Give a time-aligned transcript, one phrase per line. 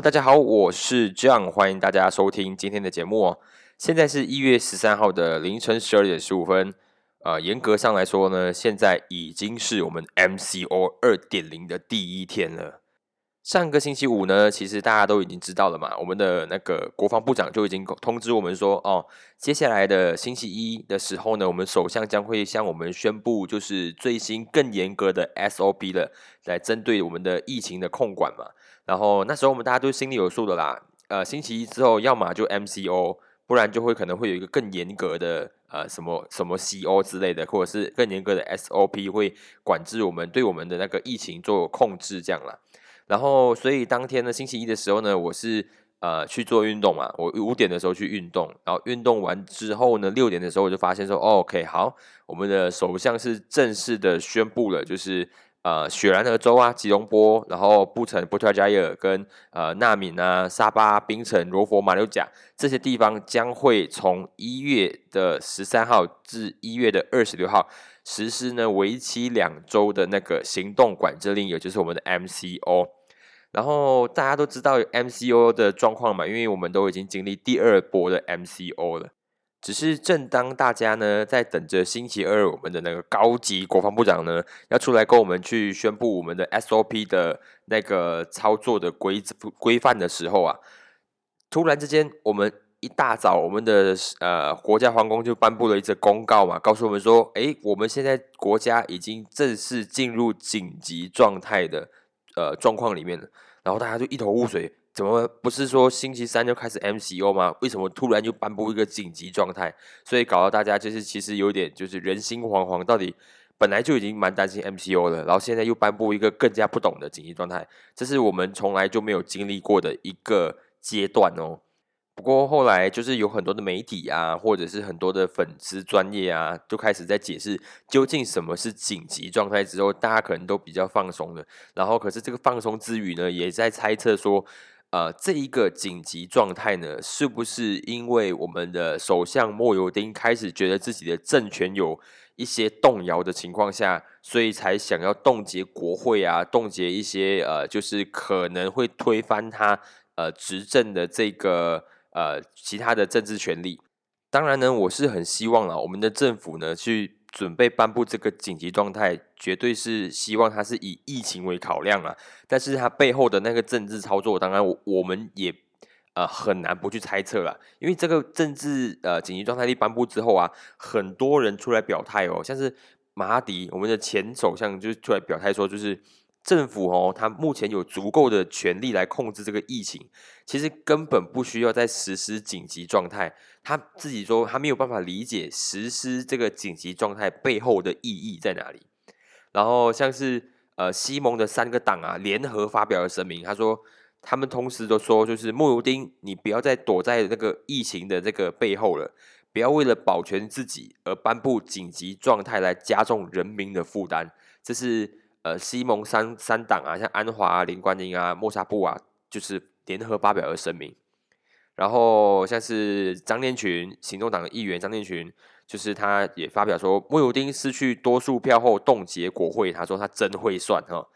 [0.00, 3.38] 大家好，我是 John，欢迎大家收听今天的节目哦。
[3.76, 6.74] 现在是一月十三号的凌晨十二点十五分。
[7.24, 12.80] 呃，严格上来说呢，现在已经是我们 MCO 二点零的第一天了。
[13.44, 19.04] 上个星期五呢，其实大家都已经知道了嘛，我们的那个国防部长就已经通知我们说，哦，
[19.36, 26.10] 接下来的星期一的时候呢，我们首相将会向我们宣布，就是最新更严格的 SOP 了，
[26.44, 28.46] 来针对我们的疫情的控管嘛。
[28.84, 30.82] 然后那时候我们大家都心里有数的啦。
[31.08, 42.58] 呃，星期一之后，要么就 MCO，不然就会可能会有一个更严格的呃什么什么 CO 之类的，或者是更严格的 SOP 会管制我们对我们的那个疫情做控制这样啦。
[43.08, 45.68] 然后，所以当天呢，星期一的时候呢，我是
[46.00, 47.12] 呃去做运动嘛。
[47.18, 55.28] 我五点的时候去运动，然后运动完之后呢，六点的时候我就发现说，OK，好，我们的首相是正式的宣布了，就是
[55.62, 67.68] 呃雪兰莪州啊、吉隆坡，然后布城、波特加耶尔跟呃纳敏啊、沙巴、槟城、罗佛、马六甲这些地方将会从一月的十三号至一月的二十六号。
[68.04, 72.88] 实施呢为期两周的那个行动管制令，也就是我们的 MCO。
[73.52, 79.10] 然后大家都知道 MCO 的状况嘛，因为我们都已经经历第二波的 MCO 了。
[79.62, 90.58] 只是正当大家呢在等着星期二我们的那个高级国防部长呢要出来跟我们去宣布我们的 SOP 的那个操作的规则规范的时候啊，
[91.48, 92.52] 突然之间我们。
[92.84, 101.88] 一大早，我们的呃国家皇宫就颁布了一则公告嘛，告诉我们说，哎，我们现在国家已经正式进入紧急状态的
[102.34, 103.28] 呃状况里面了。
[103.62, 107.54] 然后大家就一头雾水，怎么不是说星期三就开始 MCO 吗？
[107.62, 109.74] 为什么突然就颁布一个紧急状态？
[110.04, 113.14] 所以搞到大家就是其实有点就是人心惶惶，到底
[113.56, 121.60] 本来就已经蛮担心 MCO 了，然后现在又颁布一个更加不懂的紧急状态，这是我们从来就没有经历过的一个阶段哦。
[122.14, 127.58] 不过后来就是有很多的媒体啊，或者是很多的粉丝专业啊，就开始在解释
[127.88, 131.42] 究竟什么是紧急状态之后，大家可能都比较放松了。
[131.72, 134.44] 然后，可是这个放松之余呢，也在猜测说，
[134.92, 141.98] 呃，这一个紧急状态呢，是不是因为我们的首相莫尤丁开始觉得自己的政权有
[142.36, 149.80] 一些动摇的情况下，所以才想要冻结国会啊，冻结一些呃，就是可能会推翻他
[150.14, 151.86] 呃执政的这个。
[152.14, 153.80] 呃，其他的政治权利，
[154.28, 162.14] 当然呢，我是很希望啊，我们的政府呢去准备颁布这个紧急状态，绝对是希望它是以疫情为考量啊。
[162.46, 165.52] 但是它背后的那个政治操作，当然我我们也
[166.14, 172.76] 呃很难不去猜测了，因为这个政治呃紧急状态一颁布之后啊，很多人出来表态哦，像是
[173.14, 176.00] 马哈迪，我们的前首相就出来表态说，就是。
[176.42, 180.08] 政府哦，他目前有足够的权力来控制这个疫情，
[180.44, 183.32] 其实根本不需要再实施紧急状态。
[183.62, 188.82] 他自己说，他没有办法理解实施这个紧急状态背后的意义在哪里。
[189.52, 193.78] 然后像是呃西蒙的三个党啊，联合发表了声明，他说
[194.20, 199.14] 他们同时都说，就是莫尤丁，你不要再躲在那个疫情的这个背后了，
[199.52, 204.32] 不要为了保全自己而颁布紧急状态来加重人民的负担。
[204.60, 205.21] 这是。
[205.42, 208.96] 呃，西蒙三三党啊，像安华、林冠英啊、莫沙布啊，
[209.28, 210.94] 就是联合发表了声明。
[211.74, 215.32] 然后像是张念群，行动党的议员张念群，
[215.66, 221.08] 就是他也发表说，穆尤丁失去多数票后冻结国会，他说他真会算哈。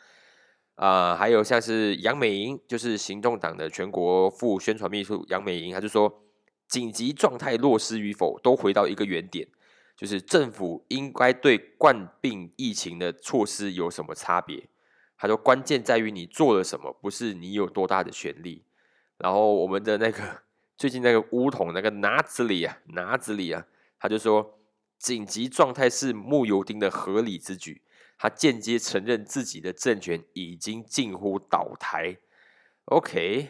[0.74, 6.22] 啊，还有像是杨美莹，就是行动党的全国副宣传秘书杨美莹，他就说，
[6.66, 9.46] 紧急状态落实与否，都回到一个原点。
[9.96, 14.68] 就是政府应该对冠病疫情的措施有什么差别？
[15.16, 18.62] 他说关键在于你做了什么，不是你有多大的权利。
[19.16, 20.42] 然后我们的那个
[20.76, 23.64] 最近那个乌统那个拿子里啊，拿子里啊，
[23.98, 24.58] 他就说
[24.98, 27.80] 紧急状态是木尤丁的合理之举，
[28.18, 32.18] 他间接承认自己的政权已经近乎倒台。
[32.84, 33.48] OK，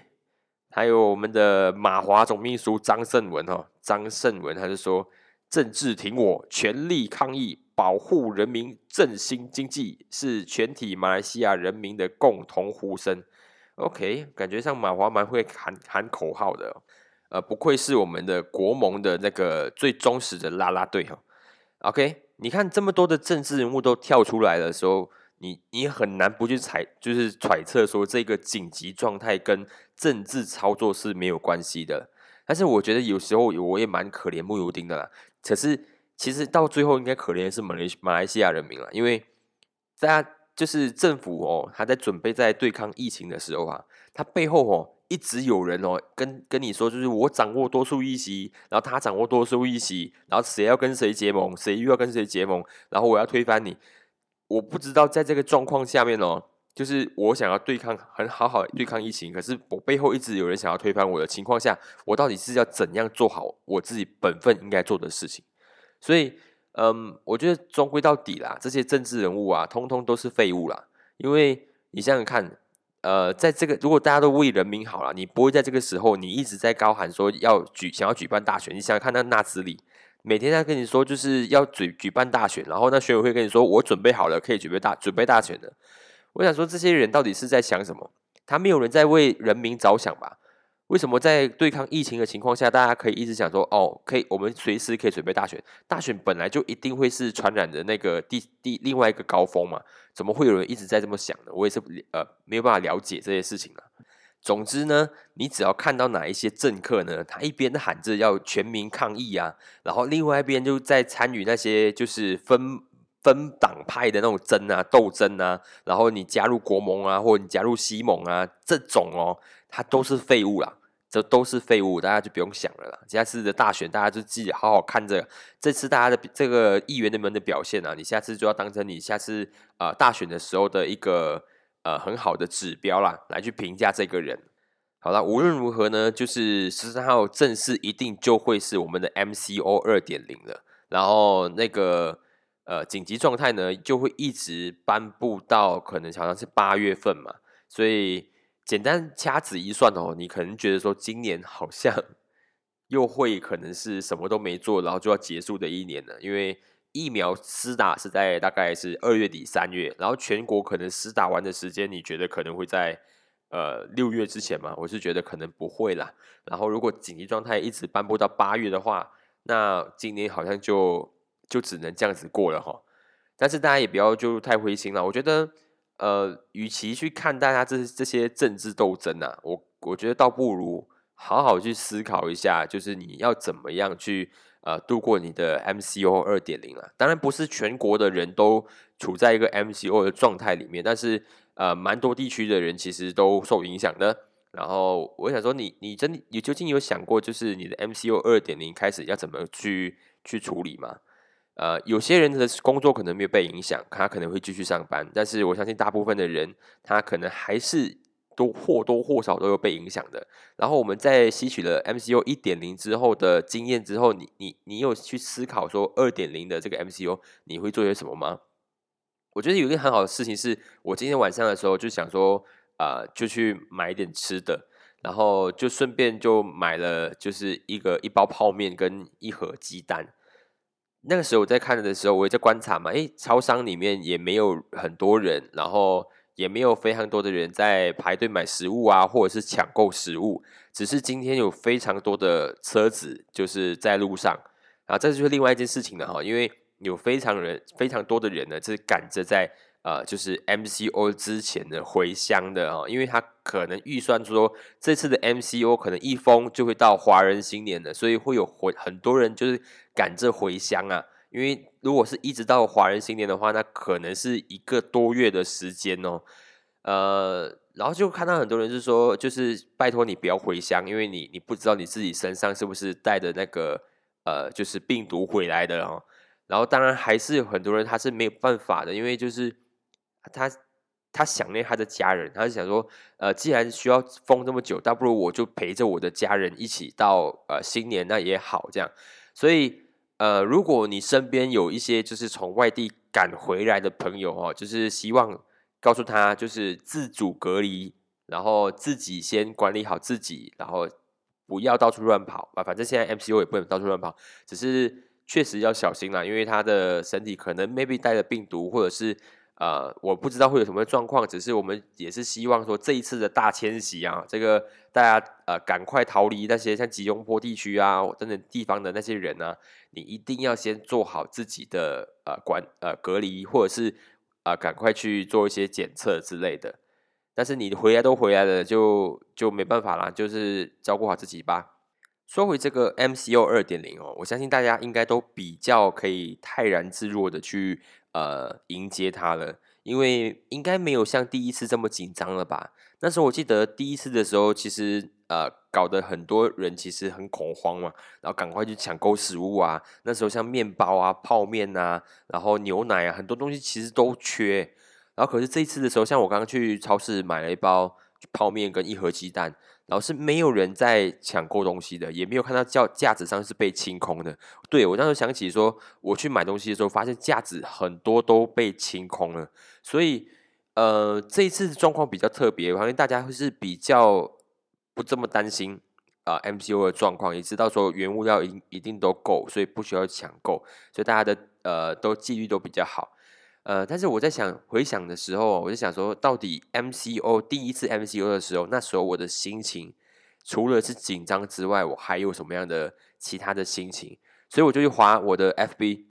[0.71, 5.11] 还有我们的马华总秘书张胜文哈，张胜文他就说。
[5.49, 13.23] 政治挺我，全力抗疫，保护人民，振兴经济，是全体马来西亚人民的共同呼声。
[13.77, 16.83] OK，感觉上马华蛮会喊喊口号的，
[17.29, 21.19] 呃，不愧是我们的国盟的那个最忠实的啦啦队哈。
[21.81, 32.09] OK，你看这么多的政治人物都跳出来的时候，你你很难不去猜，就是揣测说这个紧急状态跟政治操作是没有关系的。
[32.47, 35.11] 但是我觉得有时候我也蛮可怜穆尤丁的啦。
[35.47, 39.25] 可是其实到最后应该可怜的是马来马来西亚人民了，因为
[40.01, 53.77] 大家就是政府哦，他在准备在对抗疫情的时候啊，他背后哦一直有人哦跟跟你说，就是我掌握多数议席，然后他掌握多数议席，然后谁要跟谁结盟，谁又要跟谁结盟，然后我要推翻你。
[54.49, 56.43] 我不知道在这个状况下面哦，
[56.77, 65.43] 就是我想要对抗很好好对抗疫情，可是我背后一直有人想要推翻我的情况下，我到底是要怎样做好我自己本分应该做的事情？
[66.03, 66.39] 所以，
[66.73, 70.85] 嗯，我觉得终归到底啦，这些政治人物啊，通通都是废物啦。
[71.17, 72.59] 因为你想想看，
[73.01, 78.77] 呃，在这个如果大家都为人民好了，你不会在这个时候你一直在高喊说要举想要举办大选。
[78.77, 79.81] 你想想看，那纳兹里。
[80.21, 85.73] 每天在跟你说就是要举举办大选，然后那选委会跟你说我准备好了，可以准备大准备大选的。
[86.37, 88.11] 我想说这些人到底是在想什么？
[88.47, 90.39] 他没有人在为人民着想吧？
[90.89, 95.61] 为什么在对抗疫情的情况下，大家可以一直想说哦，可以我们随时可以准备大选？
[95.89, 99.81] 大选本来就一定会是传染的那个第第另外一个高峰嘛？
[100.15, 101.53] 怎么会有人一直在这么想呢？
[101.53, 101.81] 我也是
[102.13, 103.83] 呃没有办法了解这些事情了。
[104.41, 112.81] 总之呢，你只要看到哪一些政客呢，他一边喊着要全民抗议啊，然后另外一边就在参与那些就是分
[113.27, 119.37] 分党派的那种争啊、斗争啊，然后你加入国盟啊，或者你加入西盟啊，这种哦，
[119.69, 120.73] 他都是废物啦，
[121.11, 122.99] 这都是废物，大家就不用想了啦。
[123.09, 125.29] 下次的大选，大家就记得好好看着
[125.61, 131.45] 这次大家的这个议员们的表现啊，你下次就要当成你下次呃大选的时候的一个。
[131.87, 134.37] 呃，很好的指标啦，来去评价这个人。
[134.99, 140.65] 好了，无论如何呢，就是十三号正式一定就会是我们的 MCO 二点零了。
[140.89, 142.19] 然后那个
[142.67, 147.37] 呃紧急状态呢，就会一直颁布到可能好像是八月份嘛。
[147.67, 148.29] 所以
[148.65, 151.93] 简单掐指一算哦，你可能觉得说今年好像
[152.89, 156.61] 又会可能是什么都没做，然后就要结束的一年了，因为。
[156.93, 162.99] 疫苗施打是在大概是二月底三月，然后全国可能施打完的时间，你觉得可能会在
[163.51, 164.73] 呃六月之前吗？
[164.79, 166.15] 我是觉得可能不会啦。
[166.47, 169.11] 然后如果紧急状态一直颁布到八月的话，
[169.43, 171.13] 那今年好像就
[171.49, 172.83] 就只能这样子过了哈。
[173.37, 175.05] 但是大家也不要就太灰心了。
[175.05, 175.51] 我觉得
[175.99, 184.31] 呃，与其去看大家这这些政治斗争啊，我我觉得倒不如好好去思考一下，就是你要怎么样去。
[184.63, 186.93] 呃，度过你的 MCO 二点零了。
[186.97, 188.67] 当然不是全国的人都
[188.99, 194.25] 处在一个 MCO 的状态里面，但是呃，蛮多地区的人其实都受影响的。
[194.51, 200.99] 然后我想说，你你真你究竟有想过，就是你的 MCO 二点零开始要怎么去去处理吗？
[201.57, 207.99] 呃，有些人的工作可能没有被影响，他可能会继续上班，但是我相信大部分的人，他可能还是。
[208.37, 210.29] 都或多或少都有被影响的。
[210.57, 218.41] 然后我们在吸取了 MCO 一点零之后的经验之后，你你你有去思考说二点零的这个 MCO 你会做些什么吗？
[219.33, 222.45] 我觉得有一个很好的事情是，我今天晚上的时候就想说，
[222.77, 224.69] 呃，就去买一点吃的，
[225.01, 230.13] 然后就顺便就买了就是一个一包泡面跟一盒鸡蛋。
[231.09, 236.07] 那个时候我在看的时候，我也在观察嘛，诶，超商里面也没有很多人，然后。
[236.37, 244.39] 也没有非常多的人在排队买食物啊，或者是抢购食物，只是今天有非常多的车子就是在路上
[244.85, 249.51] 啊，这就是另外一件事情了哈，因为有非常人非常多的人呢，是赶着在
[249.87, 259.63] 呃，就是 MCO 之前的回乡的哦，因为他可能预算说这次的 MCO 可能一封就会到华人新年了，所以会有回很多人就是
[259.95, 261.05] 赶着回乡啊。
[261.31, 266.21] 因为如果是一直到华人新年的话，那可能是一个多月的时间哦。
[266.83, 273.81] 呃，然后就看到很多人是说，就是拜托你不要回乡，因为你你不知道你自己身上是不是带的那个
[274.25, 276.03] 呃，就是病毒回来的哦。
[276.49, 279.55] 然后当然还是有很多人他是没有办法的，因为就是
[280.33, 280.51] 他
[281.13, 288.91] 他想念他的家人，他就想说，呃，既然需要封这么久，倒不如我就陪着我的家人一起到呃新年，那也好这样。
[289.35, 289.85] 所以。
[290.19, 295.39] 呃，如果你身边有一些就是从外地赶回来的朋友哦，就是希望
[295.79, 300.89] 告诉他，就是自主隔离，然后自己先管理好自己，然后
[301.47, 302.63] 不要到处乱跑啊。
[302.63, 304.17] 反正现在 MCO 也不能到处乱跑，
[304.47, 309.15] 只是确实要小心啦，因为他的身体可能 maybe 带了病毒，或者是。
[309.59, 319.55] 呃，我不知道会有什么状况，只是我们也是希望说这一次的大迁徙啊，这个大家呃赶快逃离那些像吉隆坡地区啊等等地方的那些人呢，
[319.93, 323.95] 你一定要先做好自己的呃管呃隔离，或者是
[324.43, 326.79] 啊赶快去做一些检测之类的。
[327.35, 331.76] 但是你回来都回来了，就就没办法啦，就是照顾好自己吧。
[332.27, 337.83] 说回这个 MCO 二点零哦，我相信大家应该都比较可以泰然自若的去。
[338.13, 342.73] 呃，迎接它了，因为应该没有像第一次这么紧张了吧？
[343.01, 347.93] 那时候我记得第一次的时候，其实呃搞得很多人其实很恐慌嘛，
[348.23, 349.83] 然后赶快去抢购食物啊。
[350.05, 354.61] 那时候像面包啊、泡面啊，然后牛奶啊，很多东西其实都缺。
[355.15, 357.99] 然后可是这一次的时候，像我刚刚去超市买了一包
[358.33, 359.55] 泡面跟一盒鸡蛋。
[359.87, 364.37] 然后是没有人在抢购东西的，也没有看到架架子上是被清空的。
[364.69, 369.49] 对我当时想起说，我去买东西的时候，发现架子很多都被清空了。
[369.83, 370.29] 所以，
[370.75, 374.29] 呃，这一次状况比较特别，我相信大家会是比较
[374.93, 375.81] 不这么担心
[376.25, 383.13] 啊，MCO 的状况，也知道说原物料一一定都够，所以不需要抢购，所以大家的呃都纪律都比较好。
[383.67, 389.93] 呃，但是我在想回想的时候，我就想说，到底 MCO 第一次 MCO 的时候，那时候我的心情
[390.45, 394.19] 除了是紧张之外，我还有什么样的其他的心情？
[394.49, 396.05] 所以我就去划我的 FB，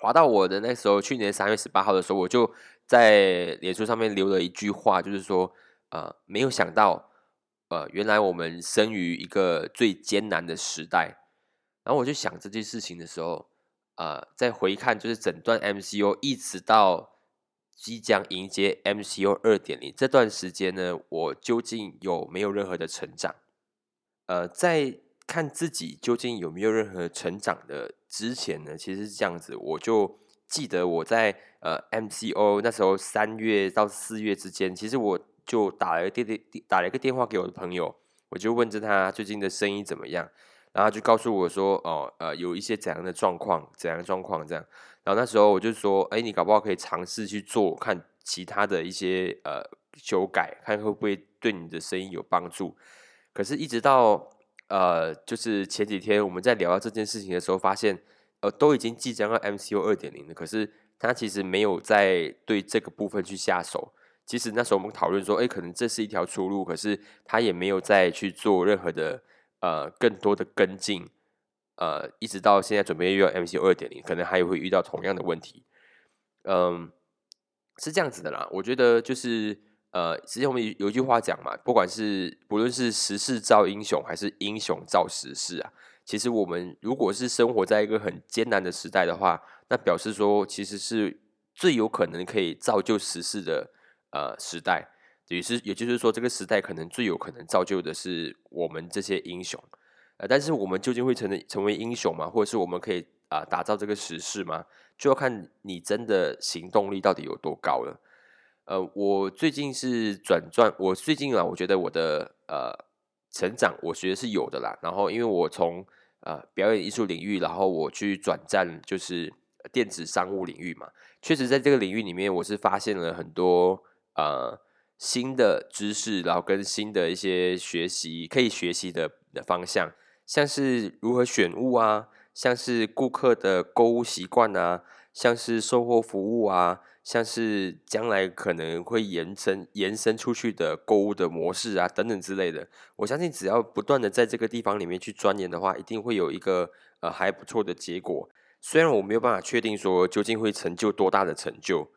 [0.00, 2.50] 划到我的那时候，去年三月十八号的时候，我就
[2.86, 5.52] 在脸书上面留了一句话，就是说，
[5.90, 7.10] 呃，没有想到，
[7.68, 11.18] 呃，原来我们生于一个最艰难的时代。
[11.82, 13.50] 然后我就想这件事情的时候。
[13.96, 17.16] 呃，再回看就是整段 MCO 一直到
[17.74, 23.34] 即将迎接 MCO 二点零这段时间呢，我究竟有没有任何的成长？
[24.26, 37.94] 呃，在看自己究竟有没有任何成长的之前呢，其实是这样子，我就记得我在呃 MCO 那时候三月到四月之间，其实我就打了电电打了一个电话给我的朋友，
[38.30, 40.30] 我就问着他最近的生意怎么样。
[40.74, 44.64] 然后就告诉我说，哦，呃，有一些怎样的状况，怎样的状况这样。
[45.04, 49.62] 然后那时候我就说，哎，你搞不好可以尝试去做，看其他的一些呃
[49.96, 52.76] 修改，看会不会对你的声音有帮助。
[53.32, 54.28] 可是，一直到
[54.66, 58.02] 呃，就是前几天我们在聊到这件事情的时候，发现，
[58.40, 63.92] 呃，都已经即将要 MCO 二点零了，可是他其实没有在对这个部分去下手。
[64.26, 69.22] 其实那时候我们讨论说，哎，可能这是一条出路，可是他也没有再去做任何的。
[69.64, 71.08] 呃，更多的跟进，
[71.76, 75.64] 呃，一直到现在准备遇到 MC 二点零，可能还会遇到同样的问题。
[76.42, 76.92] 嗯，
[77.78, 78.46] 是这样子的啦。
[78.50, 79.58] 我觉得就是，
[79.92, 85.72] 呃，之前我们有一句话讲嘛，不管是不论是时势造英雄，还是英雄造时势啊，
[86.04, 91.22] 其实我们如果是生活在一个很艰难的时代的话，那表示说，其实是
[91.54, 93.70] 最有可能可以造就时势的
[94.10, 94.90] 呃时代。
[95.28, 99.58] 也是，也就是说，这个时代可能最有可能造就的是我们这些英雄，
[100.18, 102.28] 呃，但是我们究竟会成成为英雄吗？
[102.28, 104.66] 或者是我们可以啊打造这个时势吗？
[104.98, 107.98] 就要看你真的行动力到底有多高了。
[108.66, 112.84] 呃，我最近是转转，我最近啊，我觉得我的呃
[113.30, 114.78] 成长，我觉得是有的啦。
[114.82, 115.84] 然后，因为我从
[116.20, 119.32] 呃表演艺术领域，然后我去转战就是
[119.72, 120.90] 电子商务领域嘛，
[121.22, 123.82] 确实在这个领域里面，我是发现了很多
[124.16, 124.60] 呃。
[125.04, 129.10] 新的知识，然后跟新的一些学习可以学习的
[129.46, 129.92] 方向，
[130.24, 134.82] 像是如何选物啊，像是顾客的购物习惯啊，
[135.12, 142.66] 像是售后服务啊，像是将来可能会延伸延伸出去的购物的模式啊，等等之类的。
[142.96, 146.70] 我相信只要不断的在这个地方里面去钻研的话，一定会有一个
[147.00, 148.26] 呃还不错的结果。
[148.62, 151.90] 虽然我没有办法确定说究竟会成就多大的成就。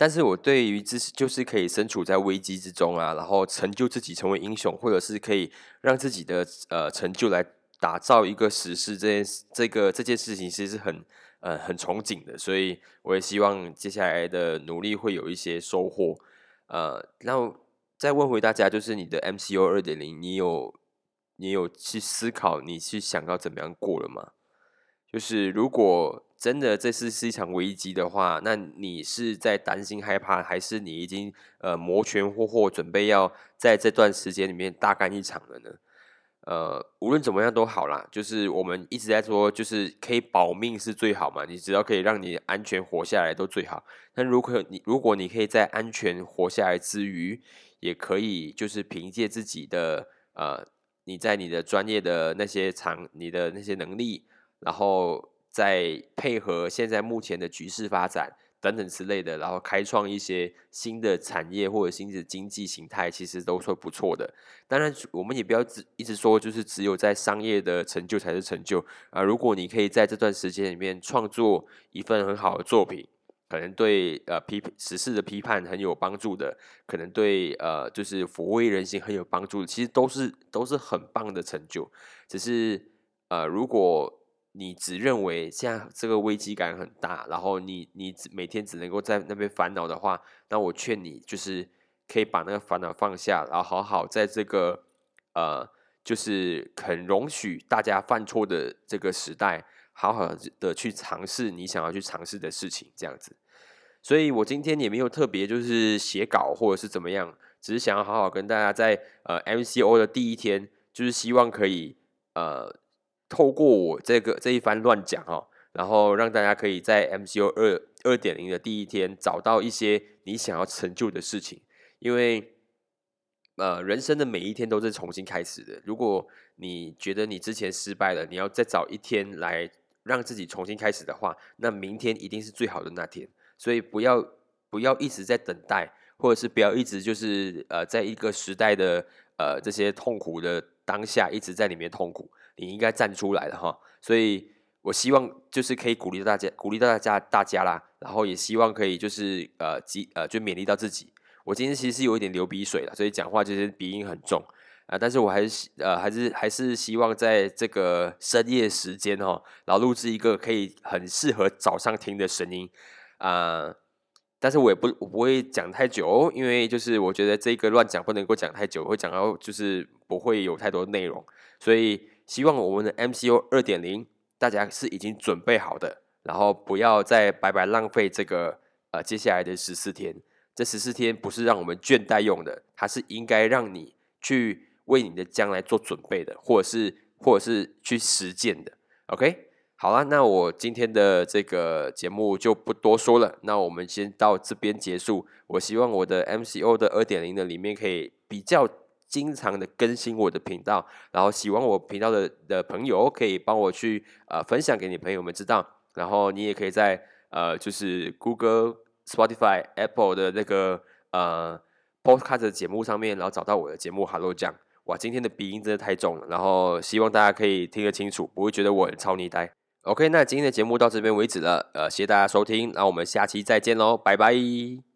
[0.00, 5.52] 但是我对于知识就是可以身处在危机之中啊，然后成就自己成为英雄，或者是可以
[5.82, 7.44] 让自己的呃成就来
[7.78, 11.04] 打造一个时势，这件这个这件事情其实是很
[11.40, 16.16] 呃很憧憬的，所以我也希望接下来的努力会有一些收获。
[16.68, 17.54] 呃，然后
[17.98, 20.74] 再问回大家，就是你的 MCO 二点零，你有
[21.36, 24.30] 你有去思考，你去想要怎么样过了吗？
[25.12, 26.24] 就是如果。
[26.40, 35.70] 真的，这次是一场危机的话，那你是在担心害怕，还是你已经呃摩拳霍霍，准备要在这段时间里面大干一场了呢？
[36.46, 43.84] 呃，无论怎么样都好啦，就是我们一直在说，就是可以保命是最好嘛，你只要可以让你安全活下来都最好。
[44.14, 47.38] 但如果你如果你可以在安全活下来之余，
[47.80, 50.66] 也可以就是凭借自己的呃
[51.04, 54.24] 你在你的专业的那些长你的那些能力，
[54.60, 55.28] 然后。
[55.50, 58.30] 在配合现在目前的局势发展
[58.60, 64.32] 等等之类的，然后开创一些新的产业或者新的经济形态，其实都是不错的。
[64.68, 69.22] 当然，我们也不要只一直说，就是只有在商业的成就才是成就啊。
[69.22, 73.08] 如果你可以在这段时间里面创作一份很好的作品，
[73.48, 81.90] 可能对呃批时事的批判很有帮助的，可能对呃就是抚慰人心很有帮助的，其实都是都是很棒的成就。
[82.28, 82.92] 只是
[83.28, 84.19] 呃如果
[84.52, 91.68] 你只认为现在这个危机感很大，然后你你每天只能够在那边烦恼的话，那我劝你就是
[92.08, 94.82] 可以把那个烦恼放下，然后好好在这个
[95.34, 95.68] 呃，
[96.02, 103.36] 就是肯容许大家犯错的这个时代，好好的去尝试你想要去尝试的事情，这样子。
[104.02, 111.96] 所以我今天也没有特别就是写稿或者是怎么样，只是想要好好跟大家在呃 MCO 的第一天，就是希望可以
[112.34, 112.79] 呃。
[113.30, 121.62] 透过我这个这一番乱讲哦，然后让大家可以在 MCO 二二点零的第一天找到一些你想要成就的事情，
[122.00, 122.56] 因为
[123.56, 125.80] 呃人生的每一天都是重新开始的。
[125.84, 129.70] 如果你觉得你之前失败了，你要再找一天来
[130.02, 133.28] 让自己重新开始的话，那明天一定是最好的那天。
[133.56, 134.26] 所以不要
[134.70, 139.06] 不要一直在等待，或者是不要一直就是呃在一个时代的
[139.38, 142.28] 呃这些痛苦的当下一直在里面痛苦。
[142.60, 144.46] 你应该站出来了哈，所以
[144.82, 151.10] 我希望就是可以鼓励大家，鼓励大家大家啦，然后也希望可以就是呃，激呃，就勉励到自己。
[151.44, 154.44] 我今天其实是有一点流鼻水了，所以讲话就是鼻音很重
[154.88, 162.68] 啊，但是我还是呃，还是还是希望在这个深夜时间哈，然后录制一个可以很适合早上听的声音
[163.16, 163.74] 啊。
[164.38, 171.24] 但是我也不我不会讲太久，因为就是我觉得这个乱讲不能够讲太久，会讲到就是不会有太多内容，
[171.58, 172.09] 所以。
[172.30, 174.06] 希望我们的 MCO 二点零，
[174.38, 178.60] 大家是已经准备好的，然后不要再白白浪费这个
[178.92, 180.14] 呃接下来的十四天。
[180.54, 188.70] 这十四天不是让我们倦怠用的，它是应该让你去为你的将来做准备的，或者是或者是去实践的。
[189.06, 195.26] OK，好了，那我今天的这个节目就不多说了，那我们先到这边结束。
[195.48, 198.68] 我希望我的 MCO 的二点零的里面可以比较。
[199.10, 211.60] 经常的更新我的频道，然后喜欢我频道的的朋友可以帮我去呃分享给你朋友们知道，然后你也可以在呃就是 Google、Spotify、Apple 的那个呃
[212.02, 214.54] Podcast 节目上面，然后找到我的节目 Hello 酱。
[214.84, 219.52] 哇，今天的鼻音真的太重了，然后希望大家可以听得清楚，不会觉得我很超泥呆。
[219.82, 224.89] OK，那今天的节目到这边为止了，呃，谢谢大家收听，那我们下期再见喽，拜拜。